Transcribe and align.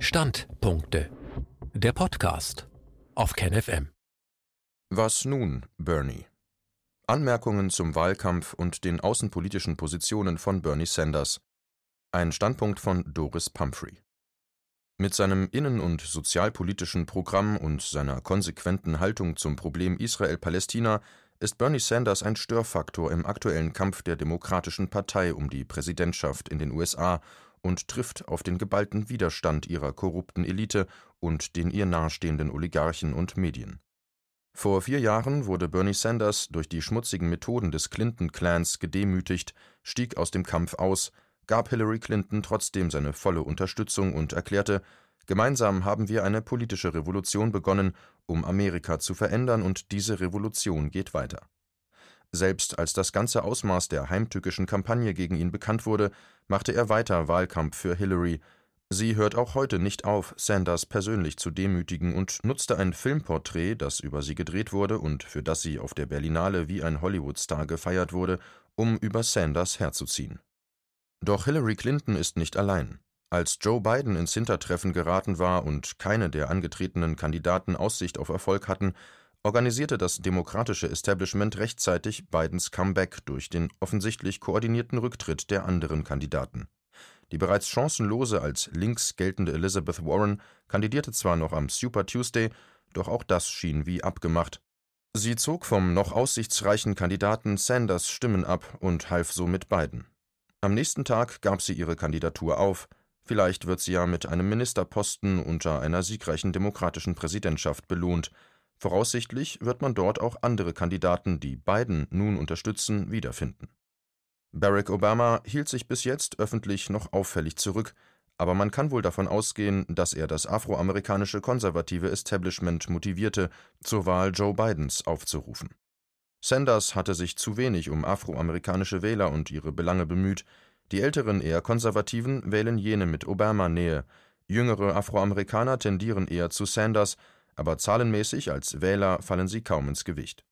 Standpunkte. 0.00 1.10
Der 1.74 1.92
Podcast 1.92 2.68
auf 3.16 3.32
KenFM. 3.32 3.88
Was 4.90 5.24
nun, 5.24 5.66
Bernie? 5.76 6.26
Anmerkungen 7.08 7.68
zum 7.68 7.96
Wahlkampf 7.96 8.54
und 8.54 8.84
den 8.84 9.00
außenpolitischen 9.00 9.76
Positionen 9.76 10.38
von 10.38 10.62
Bernie 10.62 10.86
Sanders. 10.86 11.40
Ein 12.12 12.30
Standpunkt 12.30 12.78
von 12.78 13.12
Doris 13.12 13.50
Pumphrey. 13.50 13.98
Mit 14.98 15.14
seinem 15.14 15.48
innen- 15.50 15.80
und 15.80 16.00
sozialpolitischen 16.00 17.06
Programm 17.06 17.56
und 17.56 17.82
seiner 17.82 18.20
konsequenten 18.20 19.00
Haltung 19.00 19.36
zum 19.36 19.56
Problem 19.56 19.96
Israel-Palästina 19.96 21.02
ist 21.40 21.58
Bernie 21.58 21.80
Sanders 21.80 22.22
ein 22.22 22.36
Störfaktor 22.36 23.10
im 23.10 23.26
aktuellen 23.26 23.72
Kampf 23.72 24.02
der 24.02 24.14
Demokratischen 24.14 24.90
Partei 24.90 25.34
um 25.34 25.50
die 25.50 25.64
Präsidentschaft 25.64 26.48
in 26.48 26.60
den 26.60 26.70
USA 26.70 27.20
und 27.62 27.88
trifft 27.88 28.28
auf 28.28 28.42
den 28.42 28.58
geballten 28.58 29.08
Widerstand 29.08 29.66
ihrer 29.66 29.92
korrupten 29.92 30.44
Elite 30.44 30.86
und 31.20 31.56
den 31.56 31.70
ihr 31.70 31.86
nahestehenden 31.86 32.50
Oligarchen 32.50 33.12
und 33.14 33.36
Medien. 33.36 33.80
Vor 34.52 34.82
vier 34.82 34.98
Jahren 34.98 35.46
wurde 35.46 35.68
Bernie 35.68 35.94
Sanders 35.94 36.48
durch 36.48 36.68
die 36.68 36.82
schmutzigen 36.82 37.28
Methoden 37.30 37.70
des 37.70 37.90
Clinton-Clans 37.90 38.80
gedemütigt, 38.80 39.54
stieg 39.82 40.16
aus 40.16 40.32
dem 40.32 40.44
Kampf 40.44 40.74
aus, 40.74 41.12
gab 41.46 41.68
Hillary 41.70 42.00
Clinton 42.00 42.42
trotzdem 42.42 42.90
seine 42.90 43.12
volle 43.12 43.42
Unterstützung 43.42 44.14
und 44.14 44.32
erklärte, 44.32 44.82
gemeinsam 45.26 45.84
haben 45.84 46.08
wir 46.08 46.24
eine 46.24 46.42
politische 46.42 46.92
Revolution 46.92 47.52
begonnen, 47.52 47.94
um 48.26 48.44
Amerika 48.44 48.98
zu 48.98 49.14
verändern, 49.14 49.62
und 49.62 49.92
diese 49.92 50.20
Revolution 50.20 50.90
geht 50.90 51.14
weiter. 51.14 51.48
Selbst 52.32 52.78
als 52.78 52.92
das 52.92 53.12
ganze 53.12 53.42
Ausmaß 53.42 53.88
der 53.88 54.10
heimtückischen 54.10 54.66
Kampagne 54.66 55.14
gegen 55.14 55.36
ihn 55.36 55.50
bekannt 55.50 55.86
wurde, 55.86 56.10
machte 56.46 56.74
er 56.74 56.88
weiter 56.88 57.28
Wahlkampf 57.28 57.76
für 57.76 57.94
Hillary. 57.94 58.40
Sie 58.90 59.16
hört 59.16 59.34
auch 59.34 59.54
heute 59.54 59.78
nicht 59.78 60.04
auf, 60.04 60.34
Sanders 60.36 60.86
persönlich 60.86 61.36
zu 61.36 61.50
demütigen 61.50 62.14
und 62.14 62.42
nutzte 62.42 62.78
ein 62.78 62.92
Filmporträt, 62.92 63.74
das 63.74 64.00
über 64.00 64.22
sie 64.22 64.34
gedreht 64.34 64.72
wurde 64.72 64.98
und 64.98 65.24
für 65.24 65.42
das 65.42 65.62
sie 65.62 65.78
auf 65.78 65.94
der 65.94 66.06
Berlinale 66.06 66.68
wie 66.68 66.82
ein 66.82 67.02
Hollywoodstar 67.02 67.66
gefeiert 67.66 68.12
wurde, 68.12 68.38
um 68.76 68.96
über 68.96 69.22
Sanders 69.22 69.80
herzuziehen. 69.80 70.40
Doch 71.20 71.46
Hillary 71.46 71.76
Clinton 71.76 72.16
ist 72.16 72.36
nicht 72.36 72.56
allein. 72.56 73.00
Als 73.30 73.58
Joe 73.60 73.80
Biden 73.80 74.16
ins 74.16 74.32
Hintertreffen 74.32 74.94
geraten 74.94 75.38
war 75.38 75.66
und 75.66 75.98
keine 75.98 76.30
der 76.30 76.48
angetretenen 76.48 77.16
Kandidaten 77.16 77.76
Aussicht 77.76 78.18
auf 78.18 78.30
Erfolg 78.30 78.68
hatten, 78.68 78.94
organisierte 79.42 79.98
das 79.98 80.18
demokratische 80.18 80.88
Establishment 80.88 81.58
rechtzeitig 81.58 82.28
Bidens 82.28 82.70
Comeback 82.70 83.24
durch 83.24 83.48
den 83.48 83.72
offensichtlich 83.80 84.40
koordinierten 84.40 84.98
Rücktritt 84.98 85.50
der 85.50 85.64
anderen 85.64 86.04
Kandidaten. 86.04 86.68
Die 87.30 87.38
bereits 87.38 87.68
chancenlose 87.68 88.40
als 88.40 88.70
links 88.72 89.16
geltende 89.16 89.52
Elizabeth 89.52 90.04
Warren 90.04 90.40
kandidierte 90.66 91.12
zwar 91.12 91.36
noch 91.36 91.52
am 91.52 91.68
Super 91.68 92.06
Tuesday, 92.06 92.50
doch 92.92 93.08
auch 93.08 93.22
das 93.22 93.48
schien 93.48 93.86
wie 93.86 94.02
abgemacht. 94.02 94.60
Sie 95.14 95.36
zog 95.36 95.66
vom 95.66 95.94
noch 95.94 96.12
aussichtsreichen 96.12 96.94
Kandidaten 96.94 97.56
Sanders 97.56 98.08
Stimmen 98.08 98.44
ab 98.44 98.76
und 98.80 99.10
half 99.10 99.32
somit 99.32 99.68
Biden. 99.68 100.06
Am 100.60 100.74
nächsten 100.74 101.04
Tag 101.04 101.40
gab 101.40 101.62
sie 101.62 101.72
ihre 101.72 101.96
Kandidatur 101.96 102.58
auf. 102.58 102.88
Vielleicht 103.22 103.66
wird 103.66 103.80
sie 103.80 103.92
ja 103.92 104.06
mit 104.06 104.26
einem 104.26 104.48
Ministerposten 104.48 105.42
unter 105.42 105.80
einer 105.80 106.02
siegreichen 106.02 106.52
demokratischen 106.52 107.14
Präsidentschaft 107.14 107.88
belohnt. 107.88 108.30
Voraussichtlich 108.78 109.58
wird 109.60 109.82
man 109.82 109.94
dort 109.94 110.20
auch 110.20 110.36
andere 110.42 110.72
Kandidaten, 110.72 111.40
die 111.40 111.56
Biden 111.56 112.06
nun 112.10 112.38
unterstützen, 112.38 113.10
wiederfinden. 113.10 113.68
Barack 114.52 114.88
Obama 114.88 115.42
hielt 115.44 115.68
sich 115.68 115.88
bis 115.88 116.04
jetzt 116.04 116.38
öffentlich 116.38 116.88
noch 116.88 117.12
auffällig 117.12 117.56
zurück, 117.56 117.94
aber 118.38 118.54
man 118.54 118.70
kann 118.70 118.92
wohl 118.92 119.02
davon 119.02 119.26
ausgehen, 119.26 119.84
dass 119.88 120.12
er 120.12 120.28
das 120.28 120.46
afroamerikanische 120.46 121.40
konservative 121.40 122.10
Establishment 122.10 122.88
motivierte, 122.88 123.50
zur 123.82 124.06
Wahl 124.06 124.30
Joe 124.32 124.54
Bidens 124.54 125.06
aufzurufen. 125.06 125.70
Sanders 126.40 126.94
hatte 126.94 127.16
sich 127.16 127.36
zu 127.36 127.56
wenig 127.56 127.90
um 127.90 128.04
afroamerikanische 128.04 129.02
Wähler 129.02 129.32
und 129.32 129.50
ihre 129.50 129.72
Belange 129.72 130.06
bemüht, 130.06 130.44
die 130.92 131.00
älteren 131.00 131.40
eher 131.40 131.60
Konservativen 131.60 132.52
wählen 132.52 132.78
jene 132.78 133.06
mit 133.06 133.26
Obama-Nähe, 133.26 134.04
jüngere 134.46 134.94
Afroamerikaner 134.94 135.78
tendieren 135.78 136.28
eher 136.28 136.48
zu 136.48 136.64
Sanders, 136.64 137.16
aber 137.58 137.78
zahlenmäßig 137.78 138.52
als 138.52 138.80
Wähler 138.80 139.20
fallen 139.22 139.48
sie 139.48 139.62
kaum 139.62 139.88
ins 139.88 140.04
Gewicht. 140.04 140.44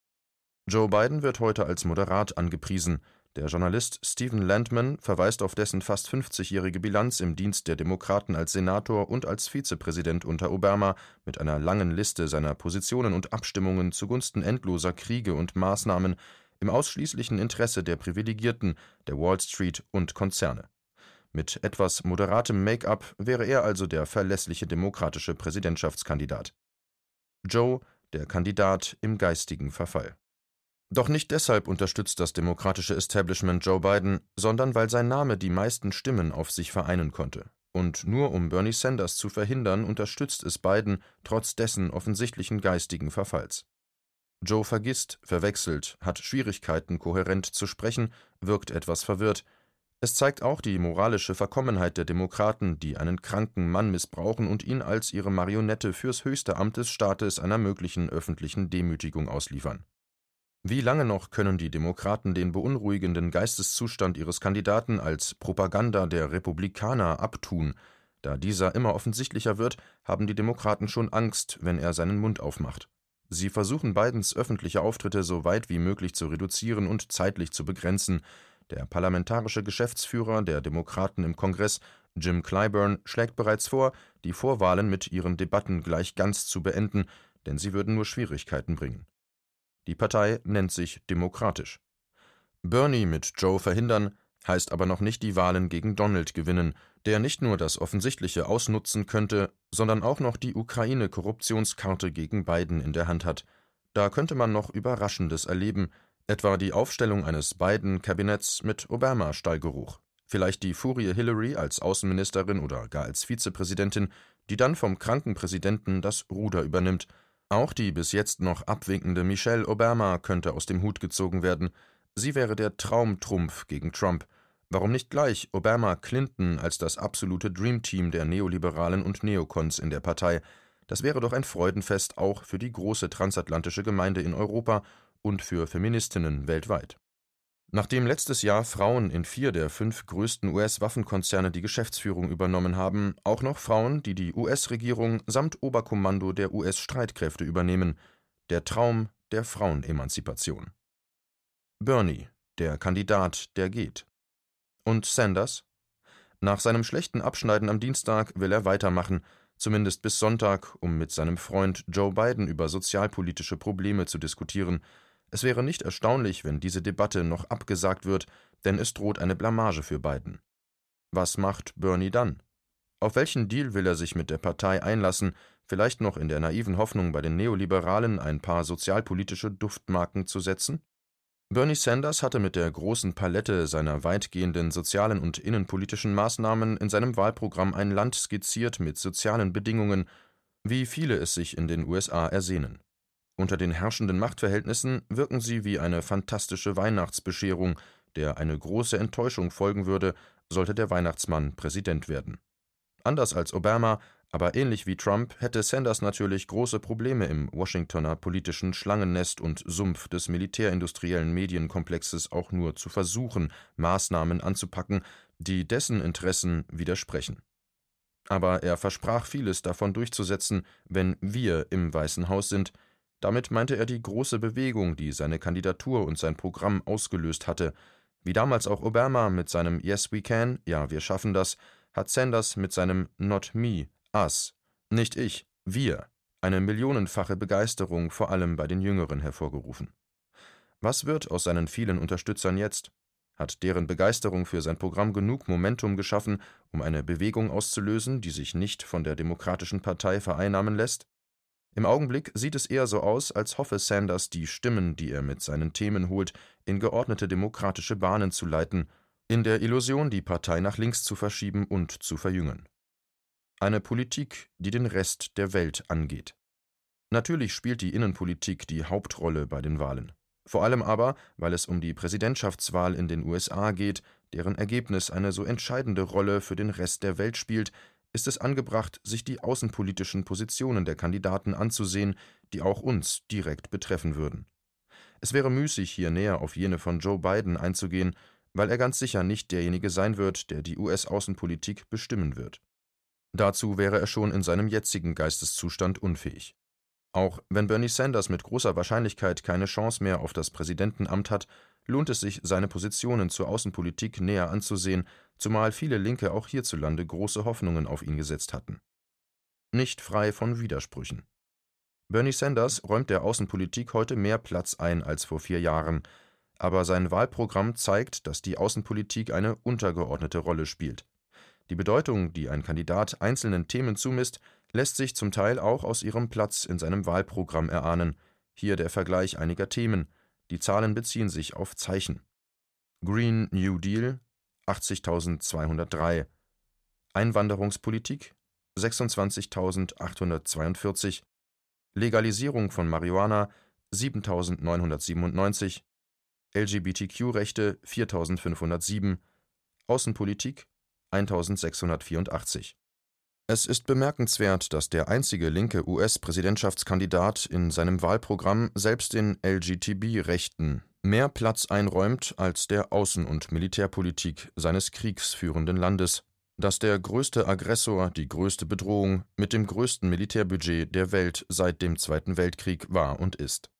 Joe 0.69 0.89
Biden 0.89 1.23
wird 1.23 1.41
heute 1.41 1.67
als 1.67 1.85
moderat 1.85 2.37
angepriesen, 2.37 3.01
der 3.37 3.49
Journalist 3.49 4.01
Stephen 4.03 4.41
Landman 4.41 4.97
verweist 4.99 5.43
auf 5.43 5.55
dessen 5.55 5.83
fast 5.83 6.09
50-jährige 6.09 6.81
Bilanz 6.81 7.21
im 7.21 7.37
Dienst 7.37 7.69
der 7.69 7.77
Demokraten 7.77 8.35
als 8.35 8.53
Senator 8.53 9.11
und 9.11 9.27
als 9.27 9.47
Vizepräsident 9.47 10.25
unter 10.25 10.51
Obama 10.51 10.97
mit 11.27 11.39
einer 11.39 11.59
langen 11.59 11.91
Liste 11.91 12.29
seiner 12.29 12.55
Positionen 12.55 13.13
und 13.13 13.35
Abstimmungen 13.35 13.93
zugunsten 13.93 14.43
endloser 14.43 14.95
Kriege 14.95 15.35
und 15.35 15.55
Maßnahmen 15.55 16.17
im 16.61 16.71
ausschließlichen 16.71 17.39
Interesse 17.39 17.85
der 17.85 17.97
Privilegierten, 17.97 18.77
der 19.07 19.19
Wall 19.19 19.39
Street 19.39 19.85
und 19.91 20.15
Konzerne. 20.15 20.71
Mit 21.33 21.63
etwas 21.63 22.05
moderatem 22.05 22.65
Make-up 22.65 23.15
wäre 23.19 23.45
er 23.45 23.65
also 23.65 23.87
der 23.87 24.07
verlässliche 24.07 24.67
demokratische 24.67 25.35
Präsidentschaftskandidat. 25.35 26.55
Joe 27.47 27.81
der 28.13 28.27
Kandidat 28.27 28.97
im 29.01 29.19
geistigen 29.19 29.71
Verfall. 29.71 30.17
Doch 30.91 31.09
nicht 31.09 31.31
deshalb 31.33 31.67
unterstützt 31.67 32.21
das 32.21 32.33
demokratische 32.33 32.95
Establishment 32.95 33.65
Joe 33.65 33.81
Biden, 33.81 34.21
sondern 34.37 34.75
weil 34.75 34.89
sein 34.89 35.09
Name 35.09 35.37
die 35.37 35.51
meisten 35.51 35.93
Stimmen 35.93 36.33
auf 36.33 36.51
sich 36.51 36.71
vereinen 36.71 37.11
konnte. 37.11 37.51
Und 37.73 38.07
nur 38.07 38.33
um 38.33 38.49
Bernie 38.49 38.73
Sanders 38.73 39.17
zu 39.17 39.29
verhindern, 39.29 39.85
unterstützt 39.85 40.45
es 40.45 40.59
Biden 40.59 41.03
trotz 41.25 41.57
dessen 41.57 41.91
offensichtlichen 41.91 42.61
geistigen 42.61 43.11
Verfalls. 43.11 43.67
Joe 44.43 44.65
vergisst, 44.65 45.19
verwechselt, 45.23 45.99
hat 46.01 46.19
Schwierigkeiten, 46.19 46.99
kohärent 46.99 47.47
zu 47.47 47.67
sprechen, 47.67 48.13
wirkt 48.41 48.71
etwas 48.71 49.03
verwirrt, 49.03 49.45
es 50.07 50.15
zeigt 50.15 50.41
auch 50.41 50.61
die 50.61 50.79
moralische 50.79 51.35
Verkommenheit 51.35 51.97
der 51.97 52.05
Demokraten, 52.05 52.79
die 52.79 52.97
einen 52.97 53.23
kranken 53.23 53.69
Mann 53.69 53.91
missbrauchen 53.91 54.47
und 54.47 54.63
ihn 54.63 54.81
als 54.81 55.13
ihre 55.13 55.33
Marionette 55.33 55.93
fürs 55.93 56.25
höchste 56.25 56.59
Amt 56.59 56.77
des 56.77 56.89
Staates 56.89 57.41
einer 57.41 57.59
möglichen 57.59 58.09
öffentlichen 58.09 58.71
Demütigung 58.71 59.29
ausliefern. 59.29 59.83
Wie 60.63 60.81
lange 60.81 61.05
noch 61.05 61.31
können 61.31 61.59
die 61.59 61.73
Demokraten 61.73 62.35
den 62.35 62.53
beunruhigenden 62.53 63.33
Geisteszustand 63.33 64.17
ihres 64.17 64.41
Kandidaten 64.41 65.01
als 65.01 65.35
Propaganda 65.35 66.07
der 66.07 66.31
Republikaner 66.31 67.19
abtun? 67.19 67.75
Da 68.23 68.37
dieser 68.37 68.77
immer 68.77 68.95
offensichtlicher 68.95 69.59
wird, 69.59 69.77
haben 70.05 70.29
die 70.29 70.37
Demokraten 70.37 70.87
schon 70.87 71.13
Angst, 71.13 71.59
wenn 71.63 71.81
er 71.81 71.95
seinen 71.95 72.19
Mund 72.19 72.39
aufmacht. 72.39 72.89
Sie 73.29 73.51
versuchen 73.51 73.95
Bidens 73.95 74.37
öffentliche 74.37 74.83
Auftritte 74.83 75.25
so 75.25 75.43
weit 75.43 75.69
wie 75.69 75.81
möglich 75.81 76.15
zu 76.15 76.29
reduzieren 76.29 76.87
und 76.87 77.11
zeitlich 77.11 77.51
zu 77.51 77.65
begrenzen, 77.65 78.21
der 78.71 78.87
parlamentarische 78.87 79.63
Geschäftsführer 79.63 80.43
der 80.43 80.61
Demokraten 80.61 81.25
im 81.25 81.37
Kongress, 81.37 81.81
Jim 82.15 82.43
Clyburn, 82.43 82.99
schlägt 83.05 83.37
bereits 83.37 83.69
vor, 83.69 83.93
die 84.25 84.33
Vorwahlen 84.33 84.89
mit 84.89 85.13
ihren 85.13 85.37
Debatten 85.37 85.83
gleich 85.83 86.15
ganz 86.15 86.47
zu 86.47 86.63
beenden, 86.63 87.07
denn 87.47 87.59
sie 87.59 87.73
würden 87.73 87.95
nur 87.95 88.05
Schwierigkeiten 88.05 88.77
bringen. 88.77 89.07
Die 89.87 89.95
Partei 89.95 90.41
nennt 90.45 90.73
sich 90.73 91.01
demokratisch. 91.09 91.81
Bernie 92.63 93.07
mit 93.07 93.33
Joe 93.37 93.61
verhindern 93.61 94.17
heißt 94.47 94.73
aber 94.73 94.87
noch 94.87 95.01
nicht 95.01 95.23
die 95.23 95.37
Wahlen 95.37 95.69
gegen 95.69 95.97
Donald 95.97 96.35
gewinnen, 96.35 96.75
der 97.05 97.19
nicht 97.19 97.43
nur 97.43 97.57
das 97.57 97.81
Offensichtliche 97.81 98.47
ausnutzen 98.47 99.07
könnte, 99.07 99.53
sondern 99.73 100.03
auch 100.03 100.21
noch 100.21 100.37
die 100.37 100.55
Ukraine-Korruptionskarte 100.55 102.13
gegen 102.13 102.45
Biden 102.45 102.81
in 102.81 102.93
der 102.93 103.09
Hand 103.09 103.25
hat. 103.25 103.45
Da 103.93 104.11
könnte 104.11 104.35
man 104.35 104.53
noch 104.53 104.71
Überraschendes 104.71 105.45
erleben, 105.45 105.91
Etwa 106.29 106.57
die 106.57 106.73
Aufstellung 106.73 107.25
eines 107.25 107.55
Biden-Kabinetts 107.55 108.65
mit 108.65 108.91
Obama-Stallgeruch. 108.91 110.01
Vielleicht 110.27 110.65
die 110.65 110.75
Furie 110.75 111.15
Hillary 111.15 111.55
als 111.55 111.81
Außenministerin 111.81 112.59
oder 112.59 112.89
gar 112.89 113.05
als 113.05 113.23
Vizepräsidentin, 113.23 114.09
die 114.51 114.57
dann 114.57 114.75
vom 114.75 114.99
kranken 114.99 115.35
Präsidenten 115.35 116.03
das 116.03 116.27
Ruder 116.29 116.63
übernimmt. 116.63 117.07
Auch 117.49 117.73
die 117.73 117.93
bis 117.93 118.11
jetzt 118.11 118.41
noch 118.41 118.63
abwinkende 118.63 119.23
Michelle 119.23 119.69
Obama 119.69 120.19
könnte 120.19 120.55
aus 120.55 120.67
dem 120.67 120.83
Hut 120.83 120.99
gezogen 120.99 121.45
werden. 121.45 121.71
Sie 122.17 122.35
wäre 122.35 122.57
der 122.57 122.77
Traumtrumpf 122.77 123.69
gegen 123.69 123.93
Trump. 123.93 124.27
Warum 124.69 124.91
nicht 124.91 125.11
gleich 125.11 125.49
Obama 125.53 125.95
Clinton 125.95 126.59
als 126.59 126.77
das 126.77 126.99
absolute 126.99 127.53
Dreamteam 127.53 128.11
der 128.11 128.25
Neoliberalen 128.25 129.05
und 129.05 129.23
Neokons 129.23 129.79
in 129.79 129.91
der 129.91 130.01
Partei? 130.01 130.43
Das 130.89 131.05
wäre 131.05 131.21
doch 131.21 131.33
ein 131.33 131.45
Freudenfest 131.45 132.19
auch 132.19 132.43
für 132.43 132.59
die 132.59 132.73
große 132.73 133.11
transatlantische 133.11 133.85
Gemeinde 133.85 134.23
in 134.23 134.35
Europa 134.35 134.83
und 135.27 135.43
für 135.43 135.67
Feministinnen 135.67 136.47
weltweit. 136.47 136.99
Nachdem 137.73 138.07
letztes 138.07 138.43
Jahr 138.43 138.65
Frauen 138.65 139.11
in 139.11 139.25
vier 139.25 139.51
der 139.51 139.71
fünf 139.71 140.07
größten 140.07 140.55
US-Waffenkonzerne 140.55 141.51
die 141.51 141.63
Geschäftsführung 141.63 142.31
übernommen 142.31 142.77
haben, 142.77 143.17
auch 143.25 143.43
noch 143.43 143.59
Frauen, 143.59 144.05
die 144.05 144.15
die 144.15 144.33
US-Regierung 144.33 145.21
samt 145.27 145.59
Oberkommando 145.63 146.33
der 146.33 146.55
US-Streitkräfte 146.55 147.43
übernehmen, 147.43 147.99
der 148.51 148.65
Traum 148.65 149.09
der 149.33 149.43
Frauenemanzipation. 149.43 150.71
Bernie, 151.81 152.29
der 152.59 152.79
Kandidat, 152.79 153.57
der 153.57 153.69
geht. 153.69 154.07
Und 154.85 155.07
Sanders? 155.07 155.65
Nach 156.41 156.61
seinem 156.61 156.85
schlechten 156.85 157.21
Abschneiden 157.21 157.69
am 157.69 157.81
Dienstag 157.81 158.33
will 158.37 158.53
er 158.53 158.65
weitermachen, 158.65 159.25
zumindest 159.57 160.03
bis 160.03 160.21
Sonntag, 160.21 160.77
um 160.79 160.99
mit 160.99 161.11
seinem 161.11 161.37
Freund 161.37 161.85
Joe 161.89 162.13
Biden 162.13 162.47
über 162.47 162.69
sozialpolitische 162.69 163.57
Probleme 163.57 164.07
zu 164.07 164.19
diskutieren. 164.19 164.85
Es 165.31 165.43
wäre 165.43 165.63
nicht 165.63 165.83
erstaunlich, 165.83 166.45
wenn 166.45 166.61
diese 166.61 166.83
Debatte 166.83 167.25
noch 167.25 167.45
abgesagt 167.51 168.07
wird, 168.07 168.27
denn 168.65 168.79
es 168.79 168.95
droht 168.95 169.19
eine 169.19 169.37
Blamage 169.37 169.83
für 169.83 169.99
Biden. 169.99 170.41
Was 171.13 171.39
macht 171.39 171.73
Bernie 171.77 172.11
dann? 172.11 172.43
Auf 173.01 173.17
welchen 173.17 173.49
Deal 173.49 173.75
will 173.75 173.87
er 173.87 173.95
sich 173.95 174.15
mit 174.15 174.31
der 174.31 174.39
Partei 174.39 174.83
einlassen, 174.83 175.35
vielleicht 175.67 176.01
noch 176.01 176.17
in 176.17 176.29
der 176.29 176.41
naiven 176.41 176.77
Hoffnung, 176.77 177.13
bei 177.13 177.21
den 177.21 177.37
Neoliberalen 177.37 178.19
ein 178.19 178.41
paar 178.41 178.65
sozialpolitische 178.65 179.51
Duftmarken 179.51 180.27
zu 180.27 180.41
setzen? 180.41 180.83
Bernie 181.49 181.77
Sanders 181.77 182.23
hatte 182.23 182.41
mit 182.41 182.57
der 182.57 182.69
großen 182.71 183.15
Palette 183.15 183.69
seiner 183.69 184.03
weitgehenden 184.03 184.73
sozialen 184.73 185.21
und 185.21 185.39
innenpolitischen 185.39 186.13
Maßnahmen 186.13 186.77
in 186.77 186.89
seinem 186.89 187.17
Wahlprogramm 187.17 187.73
ein 187.73 187.93
Land 187.93 188.17
skizziert 188.17 188.81
mit 188.81 188.99
sozialen 188.99 189.53
Bedingungen, 189.53 190.09
wie 190.65 190.87
viele 190.87 191.17
es 191.17 191.35
sich 191.35 191.57
in 191.57 191.69
den 191.69 191.87
USA 191.87 192.27
ersehnen. 192.27 192.81
Unter 193.37 193.57
den 193.57 193.71
herrschenden 193.71 194.19
Machtverhältnissen 194.19 195.03
wirken 195.09 195.41
sie 195.41 195.65
wie 195.65 195.79
eine 195.79 196.03
fantastische 196.03 196.77
Weihnachtsbescherung, 196.77 197.79
der 198.17 198.39
eine 198.39 198.59
große 198.59 198.99
Enttäuschung 198.99 199.51
folgen 199.51 199.87
würde, 199.87 200.15
sollte 200.49 200.75
der 200.75 200.91
Weihnachtsmann 200.91 201.55
Präsident 201.55 202.09
werden. 202.09 202.39
Anders 203.05 203.35
als 203.35 203.53
Obama 203.53 204.01
aber 204.33 204.55
ähnlich 204.55 204.87
wie 204.87 204.97
Trump 204.97 205.35
hätte 205.39 205.63
Sanders 205.63 206.03
natürlich 206.03 206.47
große 206.47 206.81
Probleme 206.81 207.27
im 207.27 207.49
Washingtoner 207.53 208.17
politischen 208.17 208.75
Schlangennest 208.75 209.41
und 209.41 209.63
Sumpf 209.65 210.09
des 210.09 210.29
militärindustriellen 210.29 211.33
Medienkomplexes 211.33 212.33
auch 212.33 212.53
nur 212.53 212.77
zu 212.77 212.89
versuchen, 212.89 213.53
Maßnahmen 213.77 214.41
anzupacken, 214.41 215.03
die 215.39 215.67
dessen 215.67 216.01
Interessen 216.01 216.65
widersprechen. 216.71 217.41
Aber 218.29 218.65
er 218.65 218.77
versprach 218.77 219.25
vieles 219.25 219.63
davon 219.63 219.95
durchzusetzen, 219.95 220.67
wenn 220.89 221.17
wir 221.21 221.69
im 221.71 221.95
Weißen 221.95 222.29
Haus 222.29 222.49
sind. 222.49 222.73
Damit 223.21 223.51
meinte 223.51 223.77
er 223.77 223.87
die 223.87 224.01
große 224.01 224.39
Bewegung, 224.39 224.97
die 224.97 225.13
seine 225.13 225.39
Kandidatur 225.39 226.07
und 226.07 226.19
sein 226.19 226.37
Programm 226.37 226.83
ausgelöst 226.85 227.47
hatte. 227.47 227.73
Wie 228.23 228.33
damals 228.33 228.67
auch 228.67 228.83
Obama 228.83 229.31
mit 229.31 229.49
seinem 229.49 229.81
Yes 229.81 230.13
We 230.13 230.23
Can, 230.23 230.59
ja, 230.67 230.91
wir 230.91 231.01
schaffen 231.01 231.33
das, 231.33 231.57
hat 231.95 232.11
Sanders 232.11 232.57
mit 232.57 232.73
seinem 232.73 233.09
Not 233.17 233.53
Me 233.55 233.89
Us, 234.15 234.55
nicht 234.91 235.17
ich, 235.17 235.47
wir, 235.65 236.07
eine 236.41 236.61
millionenfache 236.61 237.37
Begeisterung 237.37 238.11
vor 238.11 238.31
allem 238.31 238.57
bei 238.57 238.67
den 238.67 238.81
Jüngeren 238.81 239.21
hervorgerufen. 239.21 239.93
Was 240.81 241.07
wird 241.07 241.31
aus 241.31 241.45
seinen 241.45 241.69
vielen 241.69 241.99
Unterstützern 241.99 242.59
jetzt? 242.59 242.93
Hat 243.37 243.63
deren 243.63 243.87
Begeisterung 243.87 244.47
für 244.47 244.63
sein 244.63 244.79
Programm 244.79 245.13
genug 245.13 245.49
Momentum 245.49 245.97
geschaffen, 245.97 246.41
um 246.73 246.83
eine 246.83 247.03
Bewegung 247.03 247.51
auszulösen, 247.51 248.21
die 248.21 248.31
sich 248.31 248.55
nicht 248.55 248.83
von 248.83 249.05
der 249.05 249.17
Demokratischen 249.17 249.81
Partei 249.81 250.21
vereinnahmen 250.21 250.77
lässt? 250.77 251.07
Im 251.77 251.85
Augenblick 251.85 252.33
sieht 252.33 252.55
es 252.55 252.65
eher 252.65 252.87
so 252.87 253.03
aus, 253.03 253.33
als 253.33 253.59
hoffe 253.59 253.79
Sanders, 253.79 254.31
die 254.31 254.47
Stimmen, 254.47 254.97
die 254.97 255.13
er 255.13 255.21
mit 255.21 255.43
seinen 255.43 255.75
Themen 255.75 256.09
holt, 256.09 256.33
in 256.65 256.81
geordnete 256.81 257.29
demokratische 257.29 257.97
Bahnen 257.97 258.33
zu 258.33 258.47
leiten, 258.47 258.89
in 259.29 259.45
der 259.45 259.61
Illusion, 259.61 260.09
die 260.09 260.23
Partei 260.23 260.61
nach 260.61 260.79
links 260.79 261.05
zu 261.05 261.15
verschieben 261.17 261.67
und 261.67 262.03
zu 262.03 262.17
verjüngen. 262.17 262.67
Eine 263.61 263.81
Politik, 263.81 264.49
die 264.57 264.71
den 264.71 264.87
Rest 264.87 265.37
der 265.37 265.53
Welt 265.53 265.85
angeht. 265.89 266.35
Natürlich 267.11 267.53
spielt 267.53 267.83
die 267.83 267.93
Innenpolitik 267.93 268.67
die 268.67 268.85
Hauptrolle 268.85 269.47
bei 269.47 269.61
den 269.61 269.79
Wahlen. 269.79 270.13
Vor 270.47 270.65
allem 270.65 270.83
aber, 270.83 271.15
weil 271.37 271.53
es 271.53 271.67
um 271.67 271.83
die 271.83 271.93
Präsidentschaftswahl 271.93 272.95
in 272.95 273.07
den 273.07 273.25
USA 273.25 273.73
geht, 273.73 274.03
deren 274.33 274.57
Ergebnis 274.57 275.11
eine 275.11 275.33
so 275.33 275.45
entscheidende 275.45 276.03
Rolle 276.03 276.41
für 276.41 276.57
den 276.57 276.71
Rest 276.71 277.03
der 277.03 277.19
Welt 277.19 277.37
spielt, 277.37 277.71
ist 278.13 278.27
es 278.29 278.39
angebracht, 278.39 279.01
sich 279.05 279.25
die 279.25 279.41
außenpolitischen 279.41 280.25
Positionen 280.25 280.85
der 280.85 280.97
Kandidaten 280.97 281.55
anzusehen, 281.55 282.17
die 282.53 282.63
auch 282.63 282.81
uns 282.81 283.27
direkt 283.31 283.71
betreffen 283.71 284.17
würden. 284.17 284.47
Es 285.21 285.33
wäre 285.33 285.51
müßig, 285.51 285.91
hier 285.91 286.11
näher 286.11 286.41
auf 286.41 286.57
jene 286.57 286.79
von 286.79 287.01
Joe 287.01 287.19
Biden 287.19 287.57
einzugehen, 287.57 288.15
weil 288.53 288.71
er 288.71 288.79
ganz 288.79 288.99
sicher 288.99 289.23
nicht 289.23 289.53
derjenige 289.53 289.91
sein 289.91 290.17
wird, 290.17 290.51
der 290.51 290.63
die 290.63 290.79
US-Außenpolitik 290.79 291.89
bestimmen 291.91 292.37
wird. 292.37 292.63
Dazu 293.33 293.77
wäre 293.77 294.01
er 294.01 294.07
schon 294.07 294.33
in 294.33 294.43
seinem 294.43 294.69
jetzigen 294.69 295.15
Geisteszustand 295.15 295.99
unfähig. 295.99 296.55
Auch 297.17 297.43
wenn 297.49 297.67
Bernie 297.67 297.89
Sanders 297.89 298.29
mit 298.29 298.43
großer 298.43 298.77
Wahrscheinlichkeit 298.77 299.43
keine 299.43 299.65
Chance 299.65 300.05
mehr 300.05 300.21
auf 300.21 300.35
das 300.35 300.51
Präsidentenamt 300.51 301.31
hat, 301.31 301.47
lohnt 301.87 302.11
es 302.11 302.21
sich, 302.21 302.41
seine 302.43 302.69
Positionen 302.69 303.31
zur 303.31 303.49
Außenpolitik 303.49 304.21
näher 304.21 304.51
anzusehen, 304.51 305.09
zumal 305.39 305.73
viele 305.73 305.97
Linke 305.97 306.31
auch 306.33 306.47
hierzulande 306.47 307.07
große 307.07 307.47
Hoffnungen 307.47 307.87
auf 307.87 308.03
ihn 308.03 308.19
gesetzt 308.19 308.53
hatten. 308.53 308.83
Nicht 309.73 310.03
frei 310.03 310.31
von 310.31 310.61
Widersprüchen. 310.61 311.23
Bernie 312.09 312.33
Sanders 312.33 312.85
räumt 312.85 313.09
der 313.09 313.23
Außenpolitik 313.23 313.95
heute 313.95 314.15
mehr 314.15 314.37
Platz 314.37 314.75
ein 314.75 315.03
als 315.03 315.25
vor 315.25 315.41
vier 315.41 315.61
Jahren, 315.61 316.03
aber 316.59 316.85
sein 316.85 317.11
Wahlprogramm 317.11 317.77
zeigt, 317.77 318.27
dass 318.27 318.43
die 318.43 318.59
Außenpolitik 318.59 319.33
eine 319.33 319.57
untergeordnete 319.63 320.37
Rolle 320.37 320.67
spielt. 320.67 321.07
Die 321.71 321.77
Bedeutung, 321.77 322.35
die 322.35 322.51
ein 322.51 322.63
Kandidat 322.63 323.23
einzelnen 323.23 323.69
Themen 323.69 323.97
zumisst, 323.97 324.39
lässt 324.77 324.97
sich 324.97 325.17
zum 325.17 325.33
Teil 325.33 325.59
auch 325.59 325.83
aus 325.83 326.03
ihrem 326.03 326.29
Platz 326.29 326.65
in 326.65 326.79
seinem 326.79 327.07
Wahlprogramm 327.07 327.69
erahnen. 327.69 328.17
Hier 328.55 328.77
der 328.77 328.91
Vergleich 328.91 329.39
einiger 329.39 329.69
Themen. 329.69 330.07
Die 330.51 330.61
Zahlen 330.61 330.95
beziehen 330.95 331.29
sich 331.29 331.55
auf 331.55 331.75
Zeichen. 331.75 332.21
Green 333.05 333.49
New 333.51 333.79
Deal 333.79 334.21
80.203 334.67 336.27
Einwanderungspolitik 337.15 338.37
26.842 338.79 341.23
Legalisierung 341.95 342.71
von 342.71 342.89
Marihuana 342.89 343.49
7.997 343.95 345.83
LGBTQ-Rechte 346.55 347.79
4.507 347.85 349.19
Außenpolitik 349.87 350.67
1684. 351.11 352.77
Es 353.49 353.65
ist 353.65 353.87
bemerkenswert, 353.87 354.73
dass 354.73 354.89
der 354.89 355.09
einzige 355.09 355.51
linke 355.51 355.89
US-Präsidentschaftskandidat 355.89 357.47
in 357.47 357.71
seinem 357.71 358.03
Wahlprogramm 358.03 358.73
selbst 358.75 359.13
den 359.13 359.39
LGTB-Rechten 359.47 360.83
mehr 361.05 361.29
Platz 361.29 361.67
einräumt 361.67 362.35
als 362.39 362.67
der 362.67 362.89
Außen- 362.89 363.25
und 363.25 363.53
Militärpolitik 363.53 364.51
seines 364.57 364.91
kriegsführenden 364.91 365.77
Landes, 365.77 366.25
das 366.57 366.81
der 366.81 366.99
größte 366.99 367.47
Aggressor, 367.47 368.11
die 368.11 368.29
größte 368.29 368.67
Bedrohung 368.67 369.23
mit 369.37 369.53
dem 369.53 369.69
größten 369.69 370.11
Militärbudget 370.11 370.93
der 370.93 371.13
Welt 371.13 371.47
seit 371.49 371.83
dem 371.83 371.97
Zweiten 371.99 372.37
Weltkrieg 372.37 372.87
war 372.89 373.21
und 373.21 373.37
ist. 373.37 373.71